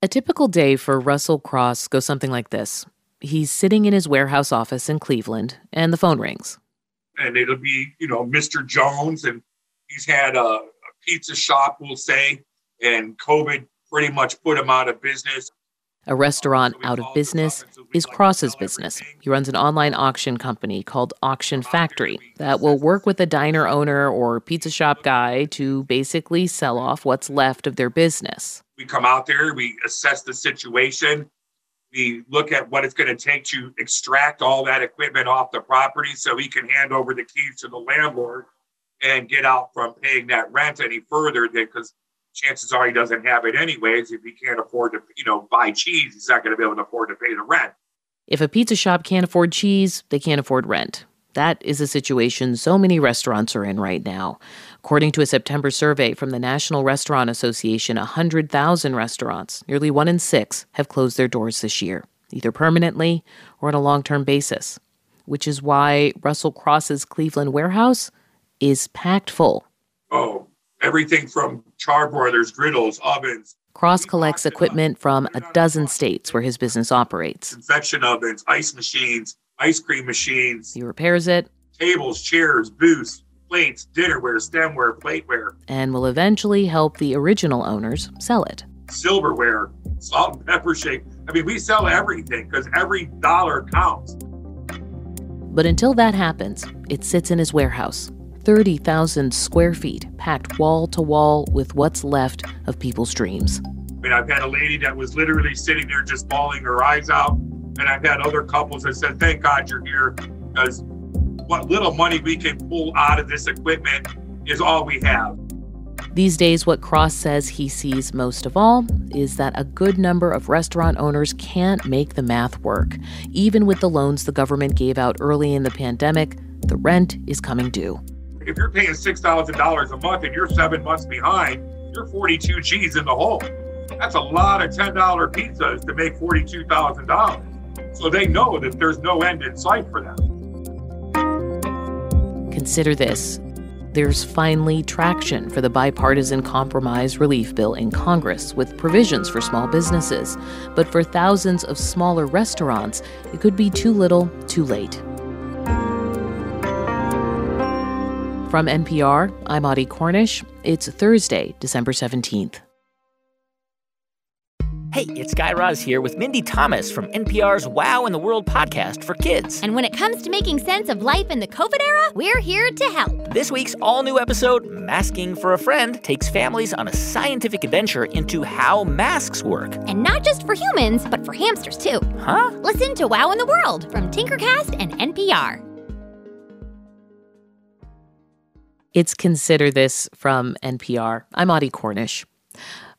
A 0.00 0.06
typical 0.06 0.46
day 0.46 0.76
for 0.76 1.00
Russell 1.00 1.40
Cross 1.40 1.88
goes 1.88 2.04
something 2.04 2.30
like 2.30 2.50
this. 2.50 2.86
He's 3.18 3.50
sitting 3.50 3.84
in 3.84 3.92
his 3.92 4.06
warehouse 4.06 4.52
office 4.52 4.88
in 4.88 5.00
Cleveland, 5.00 5.56
and 5.72 5.92
the 5.92 5.96
phone 5.96 6.20
rings. 6.20 6.56
And 7.16 7.36
it'll 7.36 7.56
be, 7.56 7.94
you 7.98 8.06
know, 8.06 8.24
Mr. 8.24 8.64
Jones, 8.64 9.24
and 9.24 9.42
he's 9.88 10.06
had 10.06 10.36
a, 10.36 10.40
a 10.40 10.60
pizza 11.04 11.34
shop, 11.34 11.78
we'll 11.80 11.96
say, 11.96 12.44
and 12.80 13.18
COVID 13.18 13.66
pretty 13.90 14.12
much 14.12 14.40
put 14.44 14.56
him 14.56 14.70
out 14.70 14.88
of 14.88 15.02
business. 15.02 15.50
A 16.06 16.14
restaurant 16.14 16.76
out 16.84 17.00
of 17.00 17.06
business 17.12 17.64
is 17.92 18.06
Cross's 18.06 18.54
business. 18.54 19.02
He 19.20 19.28
runs 19.28 19.48
an 19.48 19.56
online 19.56 19.94
auction 19.94 20.36
company 20.36 20.84
called 20.84 21.12
Auction 21.24 21.60
Factory 21.60 22.20
that 22.36 22.60
will 22.60 22.78
work 22.78 23.04
with 23.04 23.18
a 23.18 23.26
diner 23.26 23.66
owner 23.66 24.08
or 24.08 24.38
pizza 24.38 24.70
shop 24.70 25.02
guy 25.02 25.46
to 25.46 25.82
basically 25.84 26.46
sell 26.46 26.78
off 26.78 27.04
what's 27.04 27.28
left 27.28 27.66
of 27.66 27.74
their 27.74 27.90
business. 27.90 28.62
We 28.78 28.84
come 28.84 29.04
out 29.04 29.26
there, 29.26 29.52
we 29.54 29.76
assess 29.84 30.22
the 30.22 30.32
situation, 30.32 31.28
we 31.92 32.22
look 32.28 32.52
at 32.52 32.70
what 32.70 32.84
it's 32.84 32.94
going 32.94 33.14
to 33.14 33.16
take 33.16 33.44
to 33.44 33.72
extract 33.78 34.42
all 34.42 34.64
that 34.64 34.82
equipment 34.82 35.26
off 35.26 35.50
the 35.50 35.60
property 35.60 36.14
so 36.14 36.34
we 36.34 36.48
can 36.48 36.68
hand 36.68 36.92
over 36.92 37.14
the 37.14 37.24
keys 37.24 37.56
to 37.60 37.68
the 37.68 37.78
landlord 37.78 38.44
and 39.02 39.28
get 39.28 39.44
out 39.44 39.70
from 39.72 39.94
paying 39.94 40.26
that 40.28 40.52
rent 40.52 40.80
any 40.80 41.00
further 41.08 41.48
because 41.48 41.94
chances 42.34 42.72
are 42.72 42.86
he 42.86 42.92
doesn't 42.92 43.26
have 43.26 43.44
it 43.44 43.56
anyways. 43.56 44.12
If 44.12 44.22
he 44.22 44.32
can't 44.32 44.60
afford 44.60 44.92
to, 44.92 45.00
you 45.16 45.24
know, 45.24 45.48
buy 45.50 45.70
cheese, 45.72 46.14
he's 46.14 46.28
not 46.28 46.44
going 46.44 46.52
to 46.52 46.56
be 46.56 46.64
able 46.64 46.76
to 46.76 46.82
afford 46.82 47.08
to 47.08 47.14
pay 47.14 47.34
the 47.34 47.42
rent. 47.42 47.72
If 48.26 48.40
a 48.40 48.48
pizza 48.48 48.76
shop 48.76 49.04
can't 49.04 49.24
afford 49.24 49.52
cheese, 49.52 50.04
they 50.10 50.18
can't 50.18 50.38
afford 50.38 50.66
rent. 50.66 51.06
That 51.34 51.62
is 51.64 51.80
a 51.80 51.86
situation 51.86 52.56
so 52.56 52.78
many 52.78 52.98
restaurants 52.98 53.54
are 53.54 53.64
in 53.64 53.78
right 53.78 54.04
now. 54.04 54.38
According 54.76 55.12
to 55.12 55.20
a 55.20 55.26
September 55.26 55.70
survey 55.70 56.14
from 56.14 56.30
the 56.30 56.38
National 56.38 56.84
Restaurant 56.84 57.28
Association, 57.28 57.96
100,000 57.96 58.96
restaurants, 58.96 59.62
nearly 59.68 59.90
one 59.90 60.08
in 60.08 60.18
six, 60.18 60.66
have 60.72 60.88
closed 60.88 61.16
their 61.16 61.28
doors 61.28 61.60
this 61.60 61.82
year, 61.82 62.04
either 62.32 62.50
permanently 62.50 63.22
or 63.60 63.68
on 63.68 63.74
a 63.74 63.80
long 63.80 64.02
term 64.02 64.24
basis, 64.24 64.80
which 65.26 65.46
is 65.46 65.62
why 65.62 66.12
Russell 66.22 66.52
Cross's 66.52 67.04
Cleveland 67.04 67.52
warehouse 67.52 68.10
is 68.58 68.88
packed 68.88 69.30
full. 69.30 69.66
Oh, 70.10 70.46
everything 70.80 71.28
from 71.28 71.62
charbroilers, 71.78 72.54
griddles, 72.54 72.98
ovens. 73.04 73.54
Cross 73.74 74.06
collects 74.06 74.44
equipment 74.44 74.98
from 74.98 75.28
a 75.34 75.42
dozen 75.52 75.86
states 75.86 76.32
where 76.32 76.42
his 76.42 76.56
business 76.58 76.90
operates. 76.90 77.54
Convection 77.54 78.02
ovens, 78.02 78.42
ice 78.48 78.74
machines, 78.74 79.36
ice 79.58 79.80
cream 79.80 80.06
machines. 80.06 80.72
He 80.72 80.82
repairs 80.82 81.28
it. 81.28 81.50
Tables, 81.78 82.22
chairs, 82.22 82.70
booths, 82.70 83.24
plates, 83.48 83.88
dinnerware, 83.92 84.36
stemware, 84.36 84.98
plateware. 84.98 85.50
And 85.68 85.92
will 85.92 86.06
eventually 86.06 86.66
help 86.66 86.98
the 86.98 87.14
original 87.16 87.64
owners 87.64 88.10
sell 88.18 88.44
it. 88.44 88.64
Silverware, 88.90 89.70
salt 89.98 90.36
and 90.36 90.46
pepper 90.46 90.74
shake. 90.74 91.02
I 91.28 91.32
mean, 91.32 91.44
we 91.44 91.58
sell 91.58 91.86
everything 91.86 92.48
because 92.48 92.68
every 92.74 93.06
dollar 93.20 93.64
counts. 93.64 94.16
But 95.50 95.66
until 95.66 95.94
that 95.94 96.14
happens, 96.14 96.64
it 96.88 97.04
sits 97.04 97.30
in 97.30 97.38
his 97.38 97.52
warehouse, 97.52 98.10
30,000 98.44 99.32
square 99.34 99.74
feet, 99.74 100.06
packed 100.16 100.58
wall 100.58 100.86
to 100.88 101.02
wall 101.02 101.46
with 101.52 101.74
what's 101.74 102.04
left 102.04 102.44
of 102.66 102.78
people's 102.78 103.12
dreams. 103.12 103.60
I 103.64 104.00
mean, 104.00 104.12
I've 104.12 104.28
had 104.28 104.42
a 104.42 104.46
lady 104.46 104.76
that 104.78 104.96
was 104.96 105.16
literally 105.16 105.54
sitting 105.54 105.88
there 105.88 106.02
just 106.02 106.28
bawling 106.28 106.62
her 106.62 106.82
eyes 106.84 107.10
out. 107.10 107.36
And 107.78 107.88
I've 107.88 108.04
had 108.04 108.20
other 108.20 108.42
couples 108.42 108.82
that 108.82 108.96
said, 108.96 109.20
Thank 109.20 109.42
God 109.42 109.70
you're 109.70 109.84
here 109.84 110.10
because 110.10 110.82
what 111.46 111.70
little 111.70 111.94
money 111.94 112.20
we 112.20 112.36
can 112.36 112.58
pull 112.68 112.92
out 112.96 113.18
of 113.18 113.28
this 113.28 113.46
equipment 113.46 114.06
is 114.46 114.60
all 114.60 114.84
we 114.84 115.00
have. 115.00 115.38
These 116.14 116.36
days, 116.36 116.66
what 116.66 116.80
Cross 116.80 117.14
says 117.14 117.48
he 117.48 117.68
sees 117.68 118.12
most 118.12 118.46
of 118.46 118.56
all 118.56 118.84
is 119.10 119.36
that 119.36 119.52
a 119.56 119.64
good 119.64 119.98
number 119.98 120.32
of 120.32 120.48
restaurant 120.48 120.98
owners 120.98 121.32
can't 121.34 121.84
make 121.84 122.14
the 122.14 122.22
math 122.22 122.58
work. 122.60 122.96
Even 123.30 123.66
with 123.66 123.80
the 123.80 123.88
loans 123.88 124.24
the 124.24 124.32
government 124.32 124.74
gave 124.74 124.98
out 124.98 125.16
early 125.20 125.54
in 125.54 125.62
the 125.62 125.70
pandemic, 125.70 126.36
the 126.66 126.76
rent 126.76 127.18
is 127.26 127.40
coming 127.40 127.70
due 127.70 128.00
if 128.48 128.56
you're 128.56 128.70
paying 128.70 128.94
six 128.94 129.20
thousand 129.20 129.56
dollars 129.56 129.90
a 129.90 129.96
month 129.98 130.24
and 130.24 130.34
you're 130.34 130.48
seven 130.48 130.82
months 130.82 131.04
behind, 131.04 131.62
you're 131.94 132.06
42 132.06 132.60
G's 132.62 132.96
in 132.96 133.04
the 133.04 133.14
hole. 133.14 133.42
That's 133.98 134.14
a 134.14 134.20
lot 134.20 134.64
of 134.64 134.74
ten 134.74 134.94
dollar 134.94 135.28
pizzas 135.28 135.84
to 135.86 135.94
make 135.94 136.16
forty-two 136.16 136.64
thousand 136.64 137.06
dollars. 137.06 137.44
So 137.98 138.08
they 138.08 138.28
know 138.28 138.60
that 138.60 138.78
there's 138.78 139.00
no 139.00 139.22
end 139.22 139.42
in 139.42 139.56
sight 139.56 139.90
for 139.90 140.00
them. 140.00 140.16
Consider 142.52 142.94
this. 142.94 143.40
There's 143.92 144.22
finally 144.22 144.84
traction 144.84 145.50
for 145.50 145.60
the 145.60 145.68
bipartisan 145.68 146.42
compromise 146.42 147.18
relief 147.18 147.56
bill 147.56 147.74
in 147.74 147.90
Congress 147.90 148.54
with 148.54 148.76
provisions 148.76 149.28
for 149.28 149.40
small 149.40 149.66
businesses. 149.66 150.36
But 150.76 150.86
for 150.86 151.02
thousands 151.02 151.64
of 151.64 151.76
smaller 151.76 152.26
restaurants, 152.26 153.02
it 153.32 153.40
could 153.40 153.56
be 153.56 153.68
too 153.68 153.92
little, 153.92 154.28
too 154.46 154.64
late. 154.64 154.94
From 158.50 158.66
NPR, 158.66 159.32
I'm 159.46 159.64
Audie 159.64 159.86
Cornish. 159.86 160.44
It's 160.62 160.88
Thursday, 160.88 161.56
December 161.58 161.90
17th. 161.90 162.60
Hey, 164.90 165.04
it's 165.10 165.34
Guy 165.34 165.52
Raz 165.52 165.82
here 165.82 166.00
with 166.00 166.16
Mindy 166.16 166.40
Thomas 166.40 166.90
from 166.90 167.08
NPR's 167.08 167.68
Wow 167.68 168.06
in 168.06 168.12
the 168.12 168.18
World 168.18 168.46
podcast 168.46 169.04
for 169.04 169.12
kids. 169.14 169.62
And 169.62 169.74
when 169.74 169.84
it 169.84 169.92
comes 169.94 170.22
to 170.22 170.30
making 170.30 170.60
sense 170.60 170.88
of 170.88 171.02
life 171.02 171.28
in 171.28 171.40
the 171.40 171.46
COVID 171.46 171.78
era, 171.78 172.10
we're 172.14 172.40
here 172.40 172.70
to 172.70 172.84
help. 172.84 173.34
This 173.34 173.52
week's 173.52 173.74
all 173.82 174.02
new 174.02 174.18
episode, 174.18 174.64
Masking 174.66 175.36
for 175.36 175.52
a 175.52 175.58
Friend, 175.58 176.02
takes 176.02 176.30
families 176.30 176.72
on 176.72 176.88
a 176.88 176.92
scientific 176.94 177.64
adventure 177.64 178.06
into 178.06 178.42
how 178.42 178.82
masks 178.84 179.42
work. 179.42 179.76
And 179.86 180.02
not 180.02 180.24
just 180.24 180.46
for 180.46 180.54
humans, 180.54 181.04
but 181.04 181.22
for 181.22 181.34
hamsters 181.34 181.76
too. 181.76 182.00
Huh? 182.20 182.50
Listen 182.62 182.94
to 182.94 183.06
Wow 183.08 183.30
in 183.30 183.36
the 183.36 183.46
World 183.46 183.92
from 183.92 184.10
Tinkercast 184.10 184.74
and 184.80 184.92
NPR. 184.94 185.62
It's 188.94 189.12
Consider 189.12 189.70
This 189.70 190.08
from 190.14 190.56
NPR. 190.62 191.24
I'm 191.34 191.50
Audie 191.50 191.68
Cornish. 191.68 192.24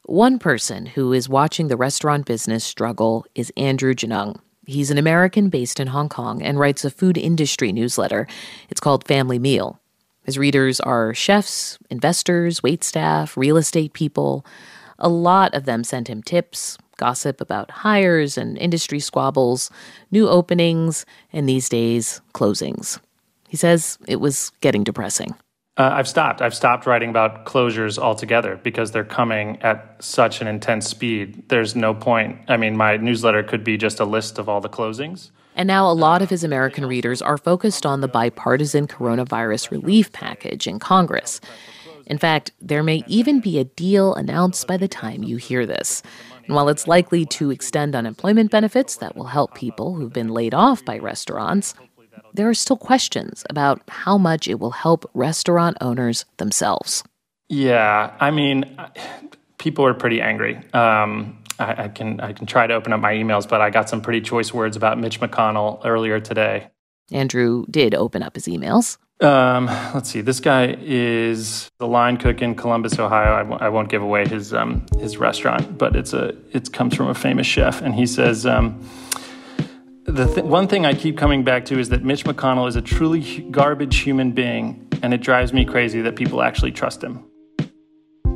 One 0.09 0.39
person 0.39 0.87
who 0.87 1.13
is 1.13 1.29
watching 1.29 1.67
the 1.67 1.77
restaurant 1.77 2.25
business 2.25 2.63
struggle 2.63 3.27
is 3.35 3.53
Andrew 3.55 3.93
Genung. 3.93 4.39
He's 4.65 4.89
an 4.89 4.97
American 4.97 5.49
based 5.49 5.79
in 5.79 5.85
Hong 5.85 6.09
Kong 6.09 6.41
and 6.41 6.57
writes 6.57 6.83
a 6.83 6.89
food 6.89 7.15
industry 7.15 7.71
newsletter. 7.71 8.25
It's 8.71 8.81
called 8.81 9.05
Family 9.07 9.37
Meal. 9.37 9.79
His 10.23 10.35
readers 10.35 10.79
are 10.79 11.13
chefs, 11.13 11.77
investors, 11.91 12.61
waitstaff, 12.61 13.37
real 13.37 13.55
estate 13.55 13.93
people. 13.93 14.43
A 14.97 15.09
lot 15.09 15.53
of 15.53 15.65
them 15.65 15.83
send 15.83 16.07
him 16.07 16.23
tips, 16.23 16.79
gossip 16.97 17.39
about 17.39 17.69
hires 17.69 18.35
and 18.35 18.57
industry 18.57 18.99
squabbles, 18.99 19.69
new 20.09 20.27
openings, 20.27 21.05
and 21.31 21.47
these 21.47 21.69
days, 21.69 22.19
closings. 22.33 22.99
He 23.47 23.57
says 23.57 23.99
it 24.07 24.19
was 24.19 24.51
getting 24.61 24.83
depressing. 24.83 25.35
Uh, 25.79 25.91
I've 25.93 26.09
stopped. 26.09 26.41
I've 26.41 26.53
stopped 26.53 26.85
writing 26.85 27.09
about 27.09 27.45
closures 27.45 27.97
altogether 27.97 28.59
because 28.61 28.91
they're 28.91 29.05
coming 29.05 29.61
at 29.61 29.95
such 30.03 30.41
an 30.41 30.47
intense 30.47 30.89
speed. 30.89 31.47
There's 31.47 31.73
no 31.73 31.93
point. 31.93 32.37
I 32.49 32.57
mean, 32.57 32.75
my 32.75 32.97
newsletter 32.97 33.43
could 33.43 33.63
be 33.63 33.77
just 33.77 34.01
a 34.01 34.03
list 34.05 34.37
of 34.37 34.49
all 34.49 34.59
the 34.59 34.67
closings. 34.67 35.31
And 35.55 35.67
now 35.67 35.89
a 35.89 35.93
lot 35.93 36.21
of 36.21 36.29
his 36.29 36.43
American 36.43 36.85
readers 36.85 37.21
are 37.21 37.37
focused 37.37 37.85
on 37.85 38.01
the 38.01 38.09
bipartisan 38.09 38.87
coronavirus 38.87 39.71
relief 39.71 40.11
package 40.11 40.67
in 40.67 40.79
Congress. 40.79 41.39
In 42.05 42.17
fact, 42.17 42.51
there 42.59 42.83
may 42.83 43.03
even 43.07 43.39
be 43.39 43.57
a 43.57 43.63
deal 43.63 44.13
announced 44.15 44.67
by 44.67 44.75
the 44.75 44.87
time 44.89 45.23
you 45.23 45.37
hear 45.37 45.65
this. 45.65 46.03
And 46.45 46.55
while 46.55 46.67
it's 46.67 46.87
likely 46.87 47.25
to 47.27 47.51
extend 47.51 47.95
unemployment 47.95 48.51
benefits 48.51 48.97
that 48.97 49.15
will 49.15 49.27
help 49.27 49.53
people 49.53 49.95
who've 49.95 50.11
been 50.11 50.29
laid 50.29 50.53
off 50.53 50.83
by 50.83 50.97
restaurants, 50.97 51.73
there 52.33 52.49
are 52.49 52.53
still 52.53 52.77
questions 52.77 53.43
about 53.49 53.81
how 53.87 54.17
much 54.17 54.47
it 54.47 54.59
will 54.59 54.71
help 54.71 55.09
restaurant 55.13 55.77
owners 55.81 56.25
themselves. 56.37 57.03
Yeah, 57.49 58.15
I 58.19 58.31
mean, 58.31 58.77
people 59.57 59.85
are 59.85 59.93
pretty 59.93 60.21
angry. 60.21 60.57
Um, 60.73 61.37
I, 61.57 61.83
I, 61.83 61.87
can 61.89 62.19
I 62.19 62.33
can 62.33 62.45
try 62.45 62.67
to 62.67 62.73
open 62.73 62.93
up 62.93 62.99
my 62.99 63.13
emails, 63.13 63.47
but 63.47 63.61
I 63.61 63.69
got 63.69 63.89
some 63.89 64.01
pretty 64.01 64.21
choice 64.21 64.53
words 64.53 64.77
about 64.77 64.97
Mitch 64.99 65.19
McConnell 65.19 65.81
earlier 65.83 66.19
today. 66.19 66.69
Andrew 67.11 67.65
did 67.69 67.95
open 67.95 68.21
up 68.23 68.35
his 68.35 68.45
emails. 68.45 68.97
Um, 69.21 69.65
let's 69.93 70.09
see. 70.09 70.21
This 70.21 70.39
guy 70.39 70.77
is 70.79 71.69
the 71.77 71.87
line 71.87 72.17
cook 72.17 72.41
in 72.41 72.55
Columbus, 72.55 72.97
Ohio. 72.97 73.33
I 73.33 73.39
w- 73.39 73.57
I 73.59 73.67
won't 73.67 73.89
give 73.89 74.01
away 74.01 74.25
his 74.27 74.53
um, 74.53 74.85
his 74.97 75.17
restaurant, 75.17 75.77
but 75.77 75.95
it's 75.95 76.13
a 76.13 76.35
it 76.53 76.71
comes 76.71 76.95
from 76.95 77.07
a 77.09 77.13
famous 77.15 77.47
chef, 77.47 77.81
and 77.81 77.93
he 77.95 78.05
says. 78.05 78.45
Um, 78.45 78.87
the 80.11 80.25
th- 80.25 80.45
one 80.45 80.67
thing 80.67 80.85
I 80.85 80.93
keep 80.93 81.17
coming 81.17 81.43
back 81.43 81.65
to 81.65 81.79
is 81.79 81.89
that 81.89 82.03
Mitch 82.03 82.23
McConnell 82.25 82.67
is 82.67 82.75
a 82.75 82.81
truly 82.81 83.41
garbage 83.51 83.97
human 83.99 84.31
being, 84.31 84.87
and 85.01 85.13
it 85.13 85.21
drives 85.21 85.53
me 85.53 85.65
crazy 85.65 86.01
that 86.01 86.15
people 86.15 86.41
actually 86.41 86.71
trust 86.71 87.03
him. 87.03 87.25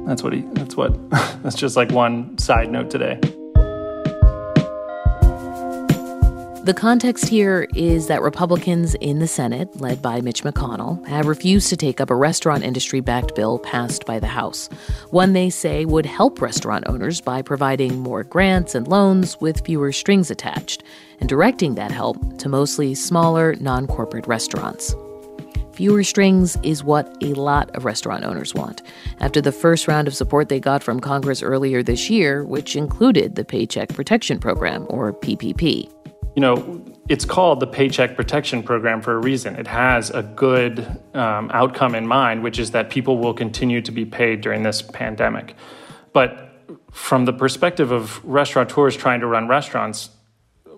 That's 0.06 0.22
what 0.22 0.34
he. 0.34 0.42
That's 0.54 0.76
what. 0.76 1.10
that's 1.44 1.56
just 1.56 1.76
like 1.76 1.92
one 1.92 2.38
side 2.38 2.70
note 2.70 2.90
today. 2.90 3.20
The 6.64 6.74
context 6.74 7.28
here 7.28 7.68
is 7.76 8.08
that 8.08 8.22
Republicans 8.22 8.96
in 8.96 9.20
the 9.20 9.28
Senate, 9.28 9.82
led 9.82 10.02
by 10.02 10.22
Mitch 10.22 10.44
McConnell, 10.44 11.06
have 11.08 11.28
refused 11.28 11.68
to 11.68 11.76
take 11.76 12.00
up 12.00 12.10
a 12.10 12.16
restaurant 12.16 12.64
industry 12.64 13.02
backed 13.02 13.36
bill 13.36 13.60
passed 13.60 14.06
by 14.06 14.18
the 14.18 14.28
House. 14.28 14.70
One 15.10 15.34
they 15.34 15.50
say 15.50 15.84
would 15.84 16.06
help 16.06 16.40
restaurant 16.40 16.86
owners 16.88 17.20
by 17.20 17.42
providing 17.42 18.00
more 18.00 18.24
grants 18.24 18.76
and 18.76 18.88
loans 18.88 19.42
with 19.42 19.66
fewer 19.66 19.92
strings 19.92 20.32
attached 20.32 20.84
and 21.20 21.28
directing 21.28 21.76
that 21.76 21.92
help 21.92 22.38
to 22.38 22.48
mostly 22.48 22.96
smaller, 22.96 23.56
non 23.60 23.86
corporate 23.86 24.26
restaurants. 24.26 24.96
Fewer 25.74 26.06
strings 26.06 26.56
is 26.64 26.82
what 26.82 27.14
a 27.22 27.34
lot 27.34 27.76
of 27.76 27.84
restaurant 27.84 28.24
owners 28.24 28.54
want. 28.54 28.82
After 29.20 29.42
the 29.42 29.52
first 29.52 29.90
round 29.90 30.08
of 30.08 30.16
support 30.16 30.48
they 30.48 30.62
got 30.62 30.82
from 30.82 31.02
Congress 31.02 31.44
earlier 31.44 31.84
this 31.84 32.10
year, 32.10 32.46
which 32.46 32.78
included 32.78 33.36
the 33.36 33.44
Paycheck 33.44 33.90
Protection 33.90 34.40
Program, 34.40 34.86
or 34.88 35.12
PPP. 35.12 35.92
You 36.36 36.42
know, 36.42 36.84
it's 37.10 37.26
called 37.26 37.60
the 37.60 37.68
Paycheck 37.68 38.16
Protection 38.16 38.64
Program 38.64 39.02
for 39.02 39.14
a 39.14 39.20
reason. 39.20 39.56
It 39.56 39.68
has 39.68 40.10
a 40.10 40.24
good 40.24 40.80
um, 41.14 41.52
outcome 41.54 41.94
in 41.94 42.08
mind, 42.08 42.42
which 42.42 42.58
is 42.58 42.72
that 42.72 42.90
people 42.90 43.20
will 43.20 43.34
continue 43.34 43.82
to 43.82 43.92
be 43.92 44.04
paid 44.06 44.42
during 44.42 44.64
this 44.64 44.82
pandemic. 44.82 45.56
But 46.12 46.50
from 46.92 47.26
the 47.26 47.34
perspective 47.34 47.92
of 47.92 48.24
restaurateurs 48.24 48.96
trying 48.96 49.20
to 49.20 49.28
run 49.28 49.48
restaurants, 49.48 50.10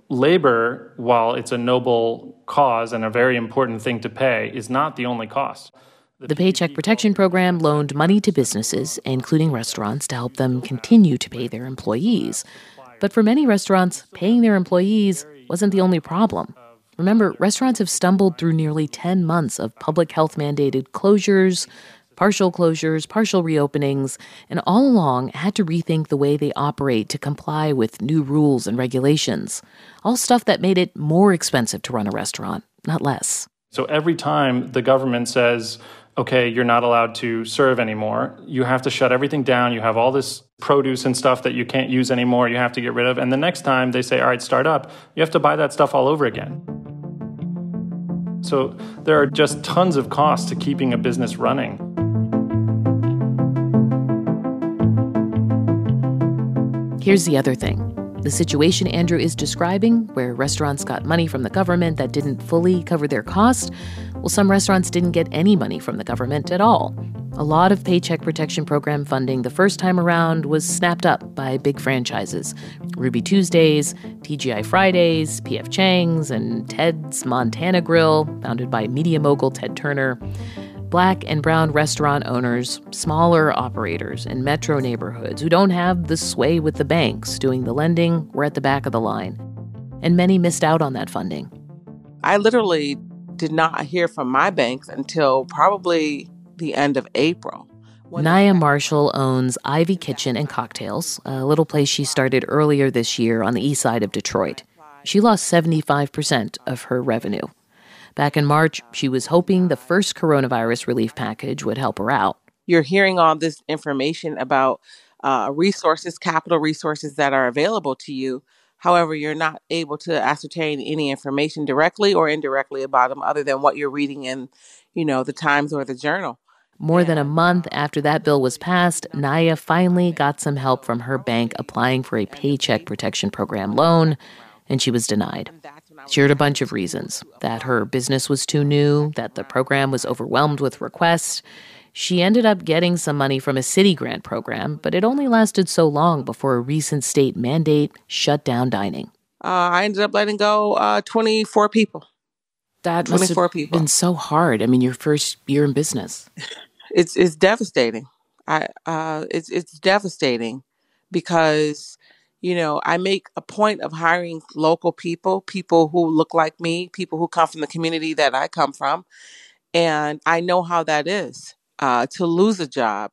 labor, 0.09 0.93
while 0.97 1.35
it's 1.35 1.51
a 1.51 1.57
noble 1.57 2.41
cause 2.45 2.91
and 2.91 3.05
a 3.05 3.09
very 3.09 3.37
important 3.37 3.81
thing 3.81 3.99
to 4.01 4.09
pay, 4.09 4.51
is 4.53 4.69
not 4.69 4.95
the 4.97 5.05
only 5.05 5.27
cost. 5.27 5.73
The 6.19 6.35
Paycheck 6.35 6.73
Protection 6.73 7.13
Program 7.13 7.59
loaned 7.59 7.93
money 7.93 8.19
to 8.21 8.31
businesses, 8.31 8.97
including 8.99 9.51
restaurants, 9.51 10.07
to 10.07 10.15
help 10.15 10.37
them 10.37 10.61
continue 10.61 11.17
to 11.17 11.29
pay 11.29 11.47
their 11.47 11.65
employees. 11.65 12.45
But 12.99 13.11
for 13.11 13.21
many 13.21 13.45
restaurants, 13.45 14.05
paying 14.13 14.41
their 14.41 14.55
employees 14.55 15.25
wasn't 15.49 15.71
the 15.71 15.81
only 15.81 15.99
problem. 15.99 16.55
Remember, 16.97 17.35
restaurants 17.39 17.79
have 17.79 17.89
stumbled 17.89 18.37
through 18.37 18.53
nearly 18.53 18.87
10 18.87 19.25
months 19.25 19.59
of 19.59 19.75
public 19.75 20.11
health 20.11 20.37
mandated 20.37 20.89
closures, 20.89 21.67
partial 22.15 22.51
closures, 22.51 23.07
partial 23.07 23.43
reopenings, 23.43 24.17
and 24.49 24.61
all 24.65 24.87
along 24.87 25.29
had 25.29 25.55
to 25.55 25.65
rethink 25.65 26.07
the 26.07 26.17
way 26.17 26.37
they 26.37 26.53
operate 26.53 27.09
to 27.09 27.17
comply 27.17 27.73
with 27.73 28.01
new 28.01 28.21
rules 28.23 28.67
and 28.67 28.77
regulations. 28.77 29.61
All 30.03 30.15
stuff 30.15 30.45
that 30.45 30.61
made 30.61 30.77
it 30.77 30.95
more 30.95 31.33
expensive 31.33 31.81
to 31.83 31.93
run 31.93 32.07
a 32.07 32.11
restaurant, 32.11 32.63
not 32.87 33.01
less. 33.01 33.47
So 33.71 33.85
every 33.85 34.15
time 34.15 34.71
the 34.71 34.81
government 34.81 35.27
says, 35.27 35.79
okay, 36.17 36.47
you're 36.47 36.63
not 36.63 36.83
allowed 36.83 37.13
to 37.15 37.43
serve 37.43 37.79
anymore, 37.79 38.39
you 38.45 38.63
have 38.63 38.81
to 38.83 38.89
shut 38.89 39.11
everything 39.11 39.43
down, 39.43 39.73
you 39.73 39.81
have 39.81 39.97
all 39.97 40.11
this 40.11 40.43
produce 40.61 41.05
and 41.05 41.15
stuff 41.15 41.43
that 41.43 41.53
you 41.53 41.65
can't 41.65 41.89
use 41.89 42.09
anymore, 42.09 42.47
you 42.47 42.55
have 42.55 42.71
to 42.71 42.81
get 42.81 42.93
rid 42.93 43.05
of. 43.05 43.17
And 43.17 43.31
the 43.31 43.37
next 43.37 43.61
time 43.61 43.91
they 43.91 44.01
say, 44.01 44.21
all 44.21 44.27
right, 44.27 44.41
start 44.41 44.65
up, 44.65 44.91
you 45.15 45.21
have 45.21 45.31
to 45.31 45.39
buy 45.39 45.55
that 45.57 45.73
stuff 45.73 45.93
all 45.93 46.07
over 46.07 46.25
again. 46.25 46.61
So 48.41 48.69
there 49.03 49.19
are 49.19 49.25
just 49.25 49.63
tons 49.63 49.97
of 49.97 50.09
costs 50.09 50.47
to 50.49 50.55
keeping 50.55 50.93
a 50.93 50.97
business 50.97 51.35
running. 51.35 51.77
Here's 57.01 57.25
the 57.25 57.37
other 57.37 57.55
thing 57.55 57.94
the 58.25 58.31
situation 58.31 58.87
Andrew 58.87 59.19
is 59.19 59.35
describing, 59.35 60.07
where 60.15 60.33
restaurants 60.33 60.83
got 60.83 61.05
money 61.05 61.27
from 61.27 61.43
the 61.43 61.49
government 61.51 61.97
that 61.97 62.11
didn't 62.11 62.41
fully 62.41 62.81
cover 62.81 63.07
their 63.07 63.21
cost, 63.21 63.71
well, 64.15 64.29
some 64.29 64.49
restaurants 64.49 64.89
didn't 64.89 65.11
get 65.11 65.27
any 65.31 65.55
money 65.55 65.77
from 65.77 65.97
the 65.97 66.03
government 66.03 66.49
at 66.49 66.59
all. 66.59 66.95
A 67.33 67.43
lot 67.43 67.71
of 67.71 67.83
Paycheck 67.83 68.23
Protection 68.23 68.65
Program 68.65 69.05
funding 69.05 69.43
the 69.43 69.51
first 69.51 69.77
time 69.77 69.99
around 69.99 70.47
was 70.47 70.67
snapped 70.67 71.05
up 71.05 71.35
by 71.35 71.59
big 71.59 71.79
franchises 71.79 72.55
Ruby 72.97 73.21
Tuesdays, 73.21 73.93
TGI 74.21 74.65
Fridays, 74.65 75.39
PF 75.41 75.69
Chang's, 75.69 76.31
and 76.31 76.67
Ted's 76.67 77.27
Montana 77.27 77.79
Grill, 77.79 78.25
founded 78.41 78.71
by 78.71 78.87
media 78.87 79.19
mogul 79.19 79.51
Ted 79.51 79.77
Turner 79.77 80.19
black 80.89 81.23
and 81.27 81.41
brown 81.41 81.71
restaurant 81.71 82.25
owners, 82.25 82.79
smaller 82.91 83.57
operators 83.57 84.25
in 84.25 84.43
metro 84.43 84.79
neighborhoods 84.79 85.41
who 85.41 85.49
don't 85.49 85.71
have 85.71 86.07
the 86.07 86.17
sway 86.17 86.59
with 86.59 86.75
the 86.75 86.85
banks 86.85 87.39
doing 87.39 87.63
the 87.63 87.73
lending 87.73 88.31
were 88.31 88.43
at 88.43 88.53
the 88.53 88.61
back 88.61 88.85
of 88.85 88.91
the 88.91 88.99
line. 88.99 89.39
And 90.01 90.15
many 90.15 90.37
missed 90.37 90.63
out 90.63 90.81
on 90.81 90.93
that 90.93 91.09
funding. 91.09 91.51
I 92.23 92.37
literally 92.37 92.97
did 93.35 93.51
not 93.51 93.85
hear 93.85 94.07
from 94.07 94.29
my 94.29 94.49
banks 94.49 94.87
until 94.87 95.45
probably 95.45 96.29
the 96.57 96.73
end 96.73 96.97
of 96.97 97.07
April. 97.15 97.67
Nya 98.11 98.57
Marshall 98.57 99.11
owns 99.13 99.57
Ivy 99.65 99.97
Kitchen 99.97 100.37
and 100.37 100.47
Cocktails, 100.47 101.19
a 101.25 101.43
little 101.43 101.65
place 101.65 101.89
she 101.89 102.05
started 102.05 102.45
earlier 102.47 102.89
this 102.89 103.19
year 103.19 103.43
on 103.43 103.53
the 103.53 103.65
east 103.65 103.81
side 103.81 104.03
of 104.03 104.11
Detroit. 104.11 104.63
She 105.03 105.19
lost 105.19 105.51
75% 105.51 106.57
of 106.65 106.83
her 106.83 107.01
revenue. 107.01 107.41
Back 108.15 108.37
in 108.37 108.45
March, 108.45 108.81
she 108.93 109.09
was 109.09 109.25
hoping 109.25 109.67
the 109.67 109.75
first 109.75 110.15
coronavirus 110.15 110.87
relief 110.87 111.15
package 111.15 111.65
would 111.65 111.77
help 111.77 111.97
her 111.99 112.09
out. 112.09 112.37
You're 112.65 112.81
hearing 112.81 113.19
all 113.19 113.35
this 113.35 113.61
information 113.67 114.37
about 114.37 114.79
uh, 115.21 115.51
resources, 115.53 116.17
capital 116.17 116.59
resources 116.59 117.15
that 117.15 117.33
are 117.33 117.47
available 117.47 117.95
to 117.95 118.13
you. 118.13 118.41
However, 118.77 119.13
you're 119.15 119.35
not 119.35 119.61
able 119.69 119.97
to 119.99 120.21
ascertain 120.21 120.79
any 120.79 121.11
information 121.11 121.65
directly 121.65 122.13
or 122.13 122.29
indirectly 122.29 122.83
about 122.83 123.09
them 123.09 123.21
other 123.21 123.43
than 123.43 123.61
what 123.61 123.75
you're 123.75 123.89
reading 123.89 124.23
in, 124.23 124.47
you 124.93 125.03
know, 125.03 125.23
the 125.23 125.33
Times 125.33 125.73
or 125.73 125.83
the 125.83 125.95
Journal. 125.95 126.39
More 126.77 127.03
than 127.03 127.17
a 127.17 127.23
month 127.23 127.67
after 127.71 128.01
that 128.01 128.23
bill 128.23 128.41
was 128.41 128.57
passed, 128.57 129.07
Nya 129.13 129.57
finally 129.57 130.11
got 130.11 130.39
some 130.39 130.57
help 130.57 130.85
from 130.85 131.01
her 131.01 131.17
bank 131.17 131.53
applying 131.57 132.03
for 132.03 132.17
a 132.17 132.25
Paycheck 132.25 132.85
Protection 132.85 133.29
Program 133.29 133.75
loan, 133.75 134.17
and 134.67 134.81
she 134.81 134.91
was 134.91 135.07
denied. 135.07 135.51
She 136.07 136.21
heard 136.21 136.31
a 136.31 136.35
bunch 136.35 136.61
of 136.61 136.71
reasons 136.71 137.23
that 137.41 137.63
her 137.63 137.85
business 137.85 138.29
was 138.29 138.45
too 138.45 138.63
new, 138.63 139.11
that 139.15 139.35
the 139.35 139.43
program 139.43 139.91
was 139.91 140.05
overwhelmed 140.05 140.59
with 140.59 140.81
requests. 140.81 141.41
She 141.93 142.21
ended 142.21 142.45
up 142.45 142.65
getting 142.65 142.97
some 142.97 143.17
money 143.17 143.39
from 143.39 143.57
a 143.57 143.63
city 143.63 143.95
grant 143.95 144.23
program, 144.23 144.79
but 144.81 144.93
it 144.93 145.03
only 145.03 145.27
lasted 145.27 145.69
so 145.69 145.87
long 145.87 146.23
before 146.23 146.55
a 146.55 146.59
recent 146.59 147.03
state 147.03 147.35
mandate 147.35 147.91
shut 148.07 148.43
down 148.43 148.69
dining. 148.69 149.11
Uh, 149.43 149.69
I 149.71 149.85
ended 149.85 150.01
up 150.01 150.13
letting 150.13 150.37
go 150.37 150.73
uh, 150.73 151.01
24 151.05 151.69
people. 151.69 152.05
That 152.83 153.09
must 153.09 153.33
have 153.33 153.51
people. 153.51 153.79
been 153.79 153.87
so 153.87 154.13
hard. 154.13 154.61
I 154.61 154.67
mean, 154.67 154.81
your 154.81 154.93
first 154.93 155.37
year 155.47 155.65
in 155.65 155.73
business. 155.73 156.29
it's 156.93 157.15
it's 157.17 157.35
devastating. 157.35 158.05
I 158.47 158.67
uh, 158.85 159.25
it's 159.31 159.49
it's 159.49 159.79
devastating 159.79 160.63
because 161.11 161.97
you 162.41 162.55
know, 162.55 162.81
I 162.85 162.97
make 162.97 163.27
a 163.35 163.41
point 163.41 163.81
of 163.81 163.91
hiring 163.91 164.41
local 164.55 164.91
people, 164.91 165.41
people 165.41 165.87
who 165.87 166.07
look 166.07 166.33
like 166.33 166.59
me, 166.59 166.89
people 166.89 167.17
who 167.17 167.27
come 167.27 167.47
from 167.47 167.61
the 167.61 167.67
community 167.67 168.13
that 168.13 168.35
I 168.35 168.47
come 168.47 168.73
from. 168.73 169.05
And 169.73 170.21
I 170.25 170.41
know 170.41 170.63
how 170.63 170.83
that 170.83 171.07
is 171.07 171.55
uh, 171.79 172.07
to 172.11 172.25
lose 172.25 172.59
a 172.59 172.67
job. 172.67 173.11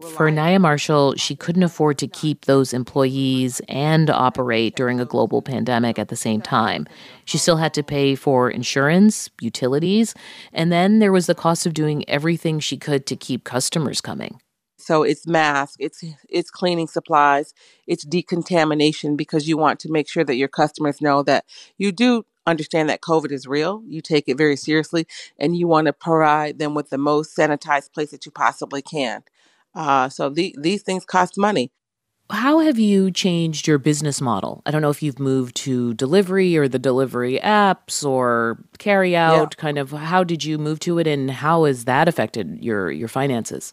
For 0.00 0.30
Nya 0.30 0.60
Marshall, 0.60 1.16
she 1.16 1.34
couldn't 1.34 1.64
afford 1.64 1.98
to 1.98 2.06
keep 2.06 2.44
those 2.44 2.72
employees 2.72 3.60
and 3.68 4.08
operate 4.08 4.76
during 4.76 5.00
a 5.00 5.04
global 5.04 5.42
pandemic 5.42 5.98
at 5.98 6.06
the 6.06 6.14
same 6.14 6.40
time. 6.40 6.86
She 7.24 7.36
still 7.36 7.56
had 7.56 7.74
to 7.74 7.82
pay 7.82 8.14
for 8.14 8.48
insurance, 8.48 9.28
utilities, 9.40 10.14
and 10.52 10.70
then 10.70 11.00
there 11.00 11.10
was 11.10 11.26
the 11.26 11.34
cost 11.34 11.66
of 11.66 11.74
doing 11.74 12.08
everything 12.08 12.60
she 12.60 12.76
could 12.76 13.06
to 13.06 13.16
keep 13.16 13.42
customers 13.42 14.00
coming. 14.00 14.40
So 14.78 15.02
it's 15.02 15.26
masks, 15.26 15.76
it's 15.80 16.04
it's 16.28 16.50
cleaning 16.50 16.86
supplies, 16.86 17.52
it's 17.86 18.04
decontamination 18.04 19.16
because 19.16 19.48
you 19.48 19.56
want 19.56 19.80
to 19.80 19.90
make 19.90 20.08
sure 20.08 20.24
that 20.24 20.36
your 20.36 20.48
customers 20.48 21.00
know 21.00 21.22
that 21.24 21.44
you 21.78 21.90
do 21.92 22.24
understand 22.46 22.88
that 22.88 23.00
COVID 23.00 23.30
is 23.32 23.46
real. 23.46 23.82
You 23.86 24.00
take 24.00 24.28
it 24.28 24.38
very 24.38 24.56
seriously, 24.56 25.06
and 25.38 25.56
you 25.56 25.68
want 25.68 25.86
to 25.86 25.92
provide 25.92 26.58
them 26.58 26.74
with 26.74 26.90
the 26.90 26.98
most 26.98 27.36
sanitized 27.36 27.92
place 27.92 28.10
that 28.12 28.24
you 28.24 28.32
possibly 28.32 28.80
can. 28.80 29.24
Uh, 29.74 30.08
so 30.08 30.30
the, 30.30 30.54
these 30.58 30.82
things 30.82 31.04
cost 31.04 31.36
money. 31.36 31.70
How 32.30 32.58
have 32.58 32.78
you 32.78 33.10
changed 33.10 33.66
your 33.66 33.78
business 33.78 34.20
model? 34.20 34.62
I 34.66 34.70
don't 34.70 34.82
know 34.82 34.90
if 34.90 35.02
you've 35.02 35.18
moved 35.18 35.56
to 35.56 35.94
delivery 35.94 36.58
or 36.58 36.68
the 36.68 36.78
delivery 36.78 37.40
apps 37.42 38.04
or 38.04 38.58
carry 38.78 39.16
out. 39.16 39.54
Yeah. 39.56 39.60
Kind 39.62 39.78
of 39.78 39.90
how 39.92 40.24
did 40.24 40.44
you 40.44 40.58
move 40.58 40.78
to 40.80 40.98
it, 40.98 41.06
and 41.06 41.30
how 41.30 41.64
has 41.64 41.84
that 41.86 42.06
affected 42.06 42.58
your 42.62 42.90
your 42.90 43.08
finances? 43.08 43.72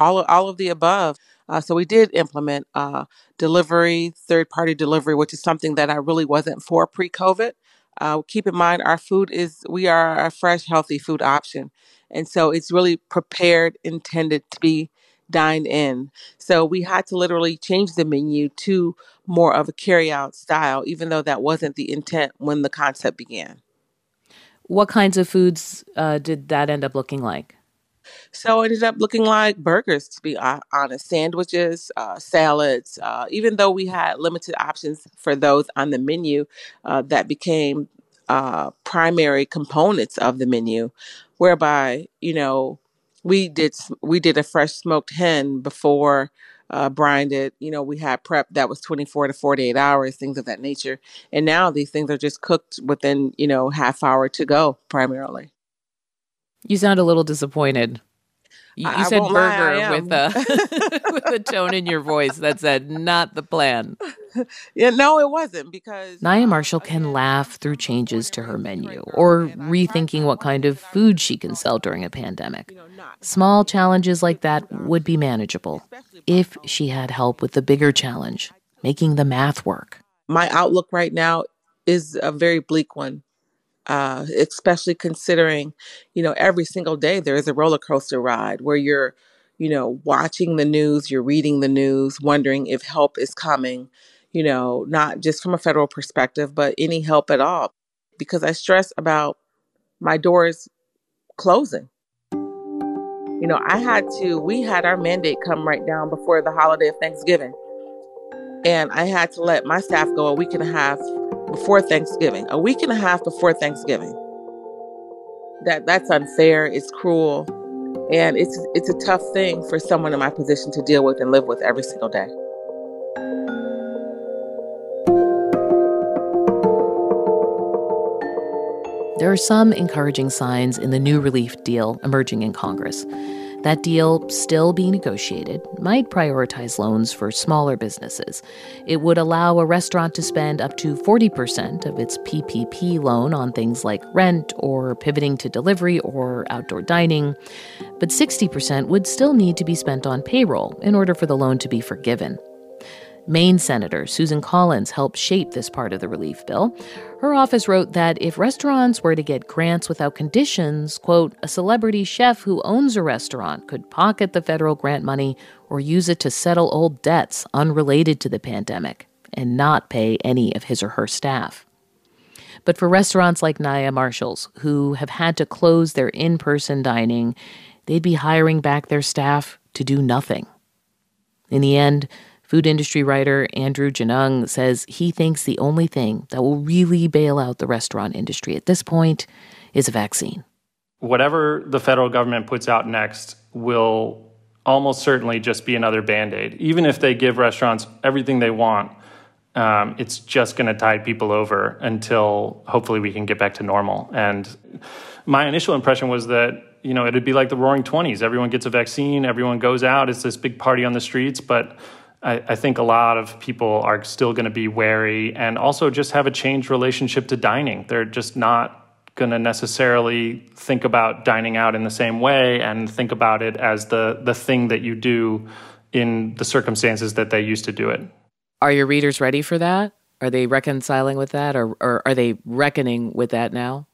All 0.00 0.18
of, 0.18 0.26
all 0.28 0.48
of 0.48 0.56
the 0.56 0.68
above. 0.68 1.16
Uh, 1.48 1.60
so 1.60 1.74
we 1.74 1.84
did 1.84 2.10
implement 2.14 2.66
uh, 2.74 3.04
delivery, 3.38 4.12
third 4.16 4.48
party 4.50 4.74
delivery, 4.74 5.14
which 5.14 5.32
is 5.32 5.42
something 5.42 5.74
that 5.74 5.90
I 5.90 5.96
really 5.96 6.24
wasn't 6.24 6.62
for 6.62 6.86
pre 6.86 7.08
COVID. 7.08 7.52
Uh, 8.00 8.22
keep 8.26 8.46
in 8.46 8.56
mind, 8.56 8.82
our 8.84 8.96
food 8.98 9.30
is, 9.30 9.62
we 9.68 9.86
are 9.86 10.24
a 10.24 10.30
fresh, 10.30 10.66
healthy 10.66 10.98
food 10.98 11.20
option. 11.20 11.70
And 12.10 12.26
so 12.26 12.50
it's 12.50 12.72
really 12.72 12.96
prepared, 12.96 13.76
intended 13.84 14.42
to 14.52 14.60
be 14.60 14.90
dined 15.30 15.66
in. 15.66 16.10
So 16.38 16.64
we 16.64 16.82
had 16.82 17.06
to 17.08 17.16
literally 17.16 17.56
change 17.56 17.94
the 17.94 18.04
menu 18.04 18.48
to 18.48 18.96
more 19.26 19.54
of 19.54 19.68
a 19.68 19.72
carry 19.72 20.10
out 20.10 20.34
style, 20.34 20.82
even 20.86 21.08
though 21.08 21.22
that 21.22 21.42
wasn't 21.42 21.76
the 21.76 21.90
intent 21.92 22.32
when 22.38 22.62
the 22.62 22.70
concept 22.70 23.16
began. 23.16 23.60
What 24.64 24.88
kinds 24.88 25.16
of 25.16 25.28
foods 25.28 25.84
uh, 25.96 26.18
did 26.18 26.48
that 26.48 26.70
end 26.70 26.84
up 26.84 26.94
looking 26.94 27.22
like? 27.22 27.56
So 28.32 28.62
it 28.62 28.66
ended 28.66 28.82
up 28.84 28.96
looking 28.98 29.24
like 29.24 29.56
burgers, 29.56 30.08
to 30.08 30.22
be 30.22 30.36
honest, 30.36 31.08
sandwiches, 31.08 31.90
uh, 31.96 32.18
salads. 32.18 32.98
Uh, 33.02 33.26
even 33.30 33.56
though 33.56 33.70
we 33.70 33.86
had 33.86 34.18
limited 34.18 34.54
options 34.58 35.06
for 35.16 35.34
those 35.34 35.66
on 35.76 35.90
the 35.90 35.98
menu, 35.98 36.46
uh, 36.84 37.02
that 37.02 37.28
became 37.28 37.88
uh, 38.28 38.70
primary 38.84 39.44
components 39.46 40.18
of 40.18 40.38
the 40.38 40.46
menu, 40.46 40.90
whereby 41.38 42.06
you 42.20 42.34
know 42.34 42.78
we 43.22 43.48
did 43.48 43.74
we 44.02 44.20
did 44.20 44.38
a 44.38 44.42
fresh 44.42 44.72
smoked 44.72 45.12
hen 45.12 45.60
before 45.60 46.30
uh, 46.70 46.88
brined 46.88 47.32
it. 47.32 47.54
You 47.58 47.70
know, 47.70 47.82
we 47.82 47.98
had 47.98 48.22
prep 48.24 48.46
that 48.52 48.68
was 48.68 48.80
24 48.80 49.28
to 49.28 49.32
48 49.32 49.76
hours, 49.76 50.16
things 50.16 50.38
of 50.38 50.44
that 50.46 50.60
nature. 50.60 51.00
And 51.32 51.44
now 51.44 51.70
these 51.70 51.90
things 51.90 52.10
are 52.10 52.18
just 52.18 52.40
cooked 52.40 52.78
within, 52.84 53.32
you 53.36 53.46
know, 53.46 53.70
half 53.70 54.02
hour 54.02 54.28
to 54.30 54.44
go 54.46 54.78
primarily. 54.88 55.50
You 56.66 56.76
sound 56.76 56.98
a 56.98 57.04
little 57.04 57.24
disappointed. 57.24 58.00
You, 58.76 58.88
you 58.88 59.04
said 59.04 59.20
burger 59.20 59.90
with 59.90 60.12
a 60.12 61.00
with 61.12 61.26
a 61.26 61.38
tone 61.38 61.74
in 61.74 61.86
your 61.86 62.00
voice 62.00 62.36
that 62.36 62.60
said 62.60 62.90
not 62.90 63.34
the 63.34 63.42
plan. 63.42 63.96
Yeah, 64.74 64.90
no, 64.90 65.18
it 65.18 65.28
wasn't 65.28 65.72
because 65.72 66.18
Nya 66.20 66.44
um, 66.44 66.50
Marshall 66.50 66.80
can 66.80 67.12
laugh 67.12 67.56
through 67.56 67.76
changes 67.76 68.30
to 68.30 68.42
her 68.42 68.58
menu 68.58 69.00
or 69.14 69.48
rethinking 69.56 70.24
what 70.24 70.40
kind 70.40 70.64
of 70.64 70.78
food 70.78 71.20
she 71.20 71.36
can 71.36 71.54
sell 71.54 71.78
during 71.78 72.04
a 72.04 72.10
pandemic. 72.10 72.76
Small 73.20 73.64
challenges 73.64 74.22
like 74.22 74.40
that 74.42 74.70
would 74.72 75.04
be 75.04 75.16
manageable 75.16 75.82
if 76.26 76.56
she 76.64 76.88
had 76.88 77.10
help 77.10 77.42
with 77.42 77.52
the 77.52 77.62
bigger 77.62 77.92
challenge, 77.92 78.52
making 78.82 79.16
the 79.16 79.24
math 79.24 79.66
work. 79.66 80.00
My 80.28 80.48
outlook 80.50 80.88
right 80.92 81.12
now 81.12 81.44
is 81.86 82.16
a 82.22 82.30
very 82.30 82.60
bleak 82.60 82.94
one 82.94 83.24
uh, 83.86 84.26
especially 84.36 84.94
considering, 84.94 85.72
you 86.14 86.22
know, 86.22 86.32
every 86.36 86.64
single 86.64 86.96
day 86.96 87.20
there 87.20 87.36
is 87.36 87.48
a 87.48 87.54
roller 87.54 87.78
coaster 87.78 88.20
ride 88.20 88.60
where 88.60 88.76
you're, 88.76 89.14
you 89.58 89.68
know, 89.68 90.00
watching 90.04 90.56
the 90.56 90.64
news, 90.64 91.10
you're 91.10 91.22
reading 91.22 91.60
the 91.60 91.68
news, 91.68 92.20
wondering 92.20 92.66
if 92.66 92.82
help 92.82 93.18
is 93.18 93.34
coming, 93.34 93.88
you 94.32 94.42
know, 94.42 94.84
not 94.88 95.20
just 95.20 95.42
from 95.42 95.54
a 95.54 95.58
federal 95.58 95.86
perspective, 95.86 96.54
but 96.54 96.74
any 96.78 97.00
help 97.00 97.30
at 97.30 97.40
all. 97.40 97.74
Because 98.18 98.44
I 98.44 98.52
stress 98.52 98.92
about 98.96 99.38
my 100.00 100.16
doors 100.16 100.68
closing. 101.36 101.88
You 102.32 103.46
know, 103.46 103.58
I 103.66 103.78
had 103.78 104.04
to, 104.20 104.38
we 104.38 104.60
had 104.60 104.84
our 104.84 104.98
mandate 104.98 105.38
come 105.46 105.66
right 105.66 105.84
down 105.86 106.10
before 106.10 106.42
the 106.42 106.52
holiday 106.52 106.88
of 106.88 106.96
Thanksgiving. 107.00 107.54
And 108.66 108.92
I 108.92 109.06
had 109.06 109.32
to 109.32 109.42
let 109.42 109.64
my 109.64 109.80
staff 109.80 110.06
go 110.14 110.26
a 110.26 110.34
week 110.34 110.52
and 110.52 110.62
a 110.62 110.70
half 110.70 110.98
before 111.50 111.82
Thanksgiving, 111.82 112.46
a 112.50 112.58
week 112.58 112.82
and 112.82 112.92
a 112.92 112.94
half 112.94 113.22
before 113.24 113.52
Thanksgiving. 113.52 114.12
That 115.64 115.84
that's 115.86 116.10
unfair, 116.10 116.66
it's 116.66 116.90
cruel, 116.90 117.46
and 118.12 118.36
it's 118.36 118.58
it's 118.74 118.88
a 118.88 118.98
tough 119.04 119.22
thing 119.32 119.62
for 119.68 119.78
someone 119.78 120.12
in 120.12 120.18
my 120.18 120.30
position 120.30 120.72
to 120.72 120.82
deal 120.82 121.04
with 121.04 121.20
and 121.20 121.30
live 121.30 121.44
with 121.44 121.60
every 121.62 121.82
single 121.82 122.08
day. 122.08 122.28
There 129.18 129.30
are 129.30 129.36
some 129.36 129.74
encouraging 129.74 130.30
signs 130.30 130.78
in 130.78 130.92
the 130.92 130.98
new 130.98 131.20
relief 131.20 131.62
deal 131.62 132.00
emerging 132.02 132.40
in 132.40 132.54
Congress. 132.54 133.04
That 133.62 133.82
deal, 133.82 134.26
still 134.30 134.72
being 134.72 134.92
negotiated, 134.92 135.60
might 135.78 136.08
prioritize 136.08 136.78
loans 136.78 137.12
for 137.12 137.30
smaller 137.30 137.76
businesses. 137.76 138.42
It 138.86 139.02
would 139.02 139.18
allow 139.18 139.58
a 139.58 139.66
restaurant 139.66 140.14
to 140.14 140.22
spend 140.22 140.62
up 140.62 140.76
to 140.78 140.94
40% 140.94 141.84
of 141.84 141.98
its 141.98 142.16
PPP 142.18 143.02
loan 143.02 143.34
on 143.34 143.52
things 143.52 143.84
like 143.84 144.02
rent 144.14 144.54
or 144.56 144.94
pivoting 144.94 145.36
to 145.38 145.48
delivery 145.48 146.00
or 146.00 146.46
outdoor 146.50 146.80
dining, 146.80 147.34
but 147.98 148.08
60% 148.08 148.86
would 148.88 149.06
still 149.06 149.34
need 149.34 149.58
to 149.58 149.64
be 149.64 149.74
spent 149.74 150.06
on 150.06 150.22
payroll 150.22 150.78
in 150.82 150.94
order 150.94 151.14
for 151.14 151.26
the 151.26 151.36
loan 151.36 151.58
to 151.58 151.68
be 151.68 151.80
forgiven. 151.80 152.38
Maine 153.26 153.58
Senator 153.58 154.06
Susan 154.06 154.40
Collins 154.40 154.90
helped 154.90 155.16
shape 155.16 155.52
this 155.52 155.70
part 155.70 155.92
of 155.92 156.00
the 156.00 156.08
relief 156.08 156.44
bill. 156.46 156.76
Her 157.20 157.34
office 157.34 157.68
wrote 157.68 157.92
that 157.92 158.20
if 158.20 158.38
restaurants 158.38 159.02
were 159.02 159.14
to 159.14 159.22
get 159.22 159.46
grants 159.46 159.88
without 159.88 160.14
conditions, 160.14 160.98
quote, 160.98 161.34
a 161.42 161.48
celebrity 161.48 162.04
chef 162.04 162.42
who 162.42 162.62
owns 162.62 162.96
a 162.96 163.02
restaurant 163.02 163.68
could 163.68 163.90
pocket 163.90 164.32
the 164.32 164.42
federal 164.42 164.74
grant 164.74 165.04
money 165.04 165.36
or 165.68 165.80
use 165.80 166.08
it 166.08 166.18
to 166.20 166.30
settle 166.30 166.70
old 166.72 167.02
debts 167.02 167.46
unrelated 167.54 168.20
to 168.20 168.28
the 168.28 168.40
pandemic 168.40 169.06
and 169.34 169.56
not 169.56 169.90
pay 169.90 170.16
any 170.24 170.54
of 170.56 170.64
his 170.64 170.82
or 170.82 170.90
her 170.90 171.06
staff. 171.06 171.66
But 172.64 172.76
for 172.76 172.88
restaurants 172.88 173.42
like 173.42 173.58
Nya 173.58 173.92
Marshall's, 173.92 174.48
who 174.58 174.94
have 174.94 175.10
had 175.10 175.36
to 175.36 175.46
close 175.46 175.92
their 175.92 176.08
in 176.08 176.36
person 176.38 176.82
dining, 176.82 177.34
they'd 177.86 178.02
be 178.02 178.14
hiring 178.14 178.60
back 178.60 178.88
their 178.88 179.02
staff 179.02 179.58
to 179.74 179.84
do 179.84 180.02
nothing. 180.02 180.46
In 181.48 181.62
the 181.62 181.76
end, 181.76 182.08
Food 182.50 182.66
industry 182.66 183.04
writer 183.04 183.46
Andrew 183.52 183.92
Genung 183.92 184.48
says 184.48 184.84
he 184.88 185.12
thinks 185.12 185.44
the 185.44 185.56
only 185.60 185.86
thing 185.86 186.26
that 186.30 186.42
will 186.42 186.56
really 186.56 187.06
bail 187.06 187.38
out 187.38 187.58
the 187.58 187.66
restaurant 187.68 188.16
industry 188.16 188.56
at 188.56 188.66
this 188.66 188.82
point 188.82 189.28
is 189.72 189.86
a 189.86 189.92
vaccine. 189.92 190.42
Whatever 190.98 191.62
the 191.64 191.78
federal 191.78 192.08
government 192.08 192.48
puts 192.48 192.68
out 192.68 192.88
next 192.88 193.36
will 193.52 194.32
almost 194.66 195.02
certainly 195.02 195.38
just 195.38 195.64
be 195.64 195.76
another 195.76 196.02
band 196.02 196.34
aid. 196.34 196.54
Even 196.54 196.86
if 196.86 196.98
they 196.98 197.14
give 197.14 197.38
restaurants 197.38 197.86
everything 198.02 198.40
they 198.40 198.50
want, 198.50 198.90
um, 199.54 199.94
it's 199.98 200.18
just 200.18 200.56
going 200.56 200.66
to 200.66 200.74
tide 200.74 201.04
people 201.04 201.30
over 201.30 201.78
until 201.80 202.64
hopefully 202.66 202.98
we 202.98 203.12
can 203.12 203.26
get 203.26 203.38
back 203.38 203.54
to 203.54 203.62
normal. 203.62 204.10
And 204.12 204.48
my 205.24 205.46
initial 205.46 205.76
impression 205.76 206.08
was 206.08 206.26
that 206.26 206.78
you 206.82 206.94
know 206.94 207.06
it'd 207.06 207.24
be 207.24 207.32
like 207.32 207.48
the 207.48 207.56
Roaring 207.56 207.84
Twenties. 207.84 208.24
Everyone 208.24 208.50
gets 208.50 208.66
a 208.66 208.70
vaccine, 208.70 209.24
everyone 209.24 209.60
goes 209.60 209.84
out. 209.84 210.10
It's 210.10 210.24
this 210.24 210.36
big 210.36 210.58
party 210.58 210.84
on 210.84 210.94
the 210.94 211.00
streets, 211.00 211.40
but 211.40 211.78
I, 212.22 212.42
I 212.48 212.54
think 212.54 212.78
a 212.78 212.82
lot 212.82 213.16
of 213.16 213.40
people 213.40 213.80
are 213.82 214.04
still 214.04 214.32
going 214.32 214.44
to 214.44 214.50
be 214.50 214.68
wary 214.68 215.34
and 215.34 215.56
also 215.56 215.90
just 215.90 216.12
have 216.12 216.26
a 216.26 216.30
changed 216.30 216.70
relationship 216.70 217.28
to 217.28 217.36
dining. 217.36 217.86
They're 217.88 218.04
just 218.04 218.36
not 218.36 218.76
going 219.14 219.30
to 219.30 219.38
necessarily 219.38 220.46
think 220.54 220.84
about 220.84 221.24
dining 221.24 221.56
out 221.56 221.74
in 221.74 221.84
the 221.84 221.90
same 221.90 222.20
way 222.20 222.60
and 222.60 222.88
think 222.88 223.12
about 223.12 223.42
it 223.42 223.56
as 223.56 223.86
the 223.86 224.20
the 224.22 224.34
thing 224.34 224.68
that 224.68 224.80
you 224.80 224.94
do 224.94 225.48
in 225.92 226.34
the 226.36 226.44
circumstances 226.44 227.14
that 227.14 227.30
they 227.30 227.40
used 227.40 227.64
to 227.64 227.72
do 227.72 227.90
it. 227.90 228.00
Are 228.62 228.72
your 228.72 228.86
readers 228.86 229.20
ready 229.20 229.42
for 229.42 229.58
that? 229.58 229.92
Are 230.20 230.30
they 230.30 230.46
reconciling 230.46 231.16
with 231.16 231.30
that 231.30 231.56
or, 231.56 231.76
or 231.80 232.02
are 232.06 232.14
they 232.14 232.36
reckoning 232.44 233.12
with 233.12 233.30
that 233.30 233.52
now? 233.52 233.86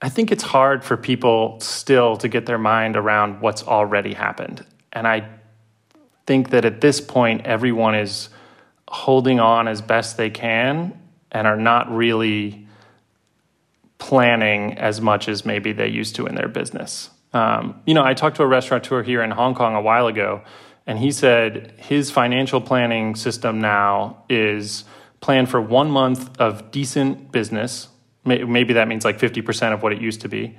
I 0.00 0.08
think 0.08 0.30
it's 0.30 0.44
hard 0.44 0.84
for 0.84 0.96
people 0.96 1.58
still 1.60 2.16
to 2.18 2.28
get 2.28 2.46
their 2.46 2.58
mind 2.58 2.96
around 2.96 3.40
what's 3.40 3.64
already 3.64 4.14
happened. 4.14 4.64
And 4.92 5.08
I 5.08 5.28
think 6.28 6.50
that 6.50 6.66
at 6.66 6.82
this 6.82 7.00
point, 7.00 7.46
everyone 7.46 7.94
is 7.94 8.28
holding 8.86 9.40
on 9.40 9.66
as 9.66 9.80
best 9.80 10.18
they 10.18 10.28
can 10.28 10.92
and 11.32 11.46
are 11.46 11.56
not 11.56 11.90
really 11.90 12.68
planning 13.96 14.76
as 14.76 15.00
much 15.00 15.26
as 15.26 15.46
maybe 15.46 15.72
they 15.72 15.88
used 15.88 16.14
to 16.16 16.26
in 16.26 16.34
their 16.34 16.46
business. 16.46 17.08
Um, 17.32 17.80
you 17.86 17.94
know, 17.94 18.04
I 18.04 18.12
talked 18.12 18.36
to 18.36 18.42
a 18.42 18.46
restaurateur 18.46 19.02
here 19.02 19.22
in 19.22 19.30
Hong 19.30 19.54
Kong 19.54 19.74
a 19.74 19.80
while 19.80 20.06
ago, 20.06 20.42
and 20.86 20.98
he 20.98 21.12
said 21.12 21.72
his 21.78 22.10
financial 22.10 22.60
planning 22.60 23.16
system 23.16 23.62
now 23.62 24.22
is 24.28 24.84
plan 25.20 25.46
for 25.46 25.62
one 25.62 25.90
month 25.90 26.38
of 26.38 26.70
decent 26.70 27.32
business. 27.32 27.88
Maybe 28.26 28.74
that 28.74 28.86
means 28.86 29.02
like 29.02 29.18
50% 29.18 29.72
of 29.72 29.82
what 29.82 29.94
it 29.94 30.00
used 30.02 30.20
to 30.20 30.28
be 30.28 30.58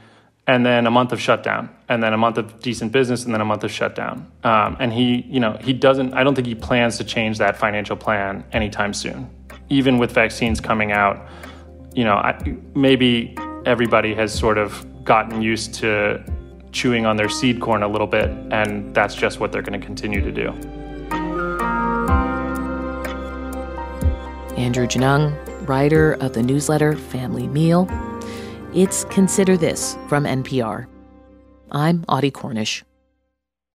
and 0.49 0.65
then 0.65 0.87
a 0.87 0.91
month 0.91 1.11
of 1.11 1.21
shutdown, 1.21 1.69
and 1.89 2.01
then 2.01 2.11
a 2.11 2.17
month 2.17 2.39
of 2.39 2.59
decent 2.59 2.91
business, 2.91 3.23
and 3.23 3.31
then 3.31 3.39
a 3.39 3.45
month 3.45 3.63
of 3.63 3.71
shutdown. 3.71 4.25
Um, 4.43 4.77
and 4.79 4.91
he, 4.91 5.23
you 5.29 5.39
know, 5.39 5.55
he 5.61 5.73
doesn't. 5.73 6.15
I 6.15 6.23
don't 6.23 6.33
think 6.33 6.47
he 6.47 6.55
plans 6.55 6.97
to 6.97 7.03
change 7.03 7.37
that 7.37 7.55
financial 7.55 7.95
plan 7.95 8.43
anytime 8.51 8.91
soon. 8.91 9.29
Even 9.69 9.99
with 9.99 10.11
vaccines 10.11 10.59
coming 10.59 10.91
out, 10.91 11.23
you 11.93 12.03
know, 12.03 12.15
I, 12.15 12.35
maybe 12.73 13.37
everybody 13.67 14.15
has 14.15 14.33
sort 14.33 14.57
of 14.57 14.83
gotten 15.03 15.43
used 15.43 15.75
to 15.75 16.23
chewing 16.71 17.05
on 17.05 17.15
their 17.15 17.29
seed 17.29 17.61
corn 17.61 17.83
a 17.83 17.87
little 17.87 18.07
bit, 18.07 18.31
and 18.49 18.91
that's 18.95 19.13
just 19.13 19.39
what 19.39 19.51
they're 19.51 19.61
going 19.61 19.79
to 19.79 19.85
continue 19.85 20.19
to 20.19 20.31
do. 20.31 20.47
Andrew 24.57 24.87
Genung, 24.87 25.37
writer 25.67 26.13
of 26.13 26.33
the 26.33 26.41
newsletter 26.41 26.95
Family 26.95 27.47
Meal 27.47 27.87
it's 28.73 29.03
Consider 29.05 29.57
This 29.57 29.97
from 30.07 30.25
NPR. 30.25 30.85
I'm 31.71 32.05
Audie 32.07 32.31
Cornish. 32.31 32.83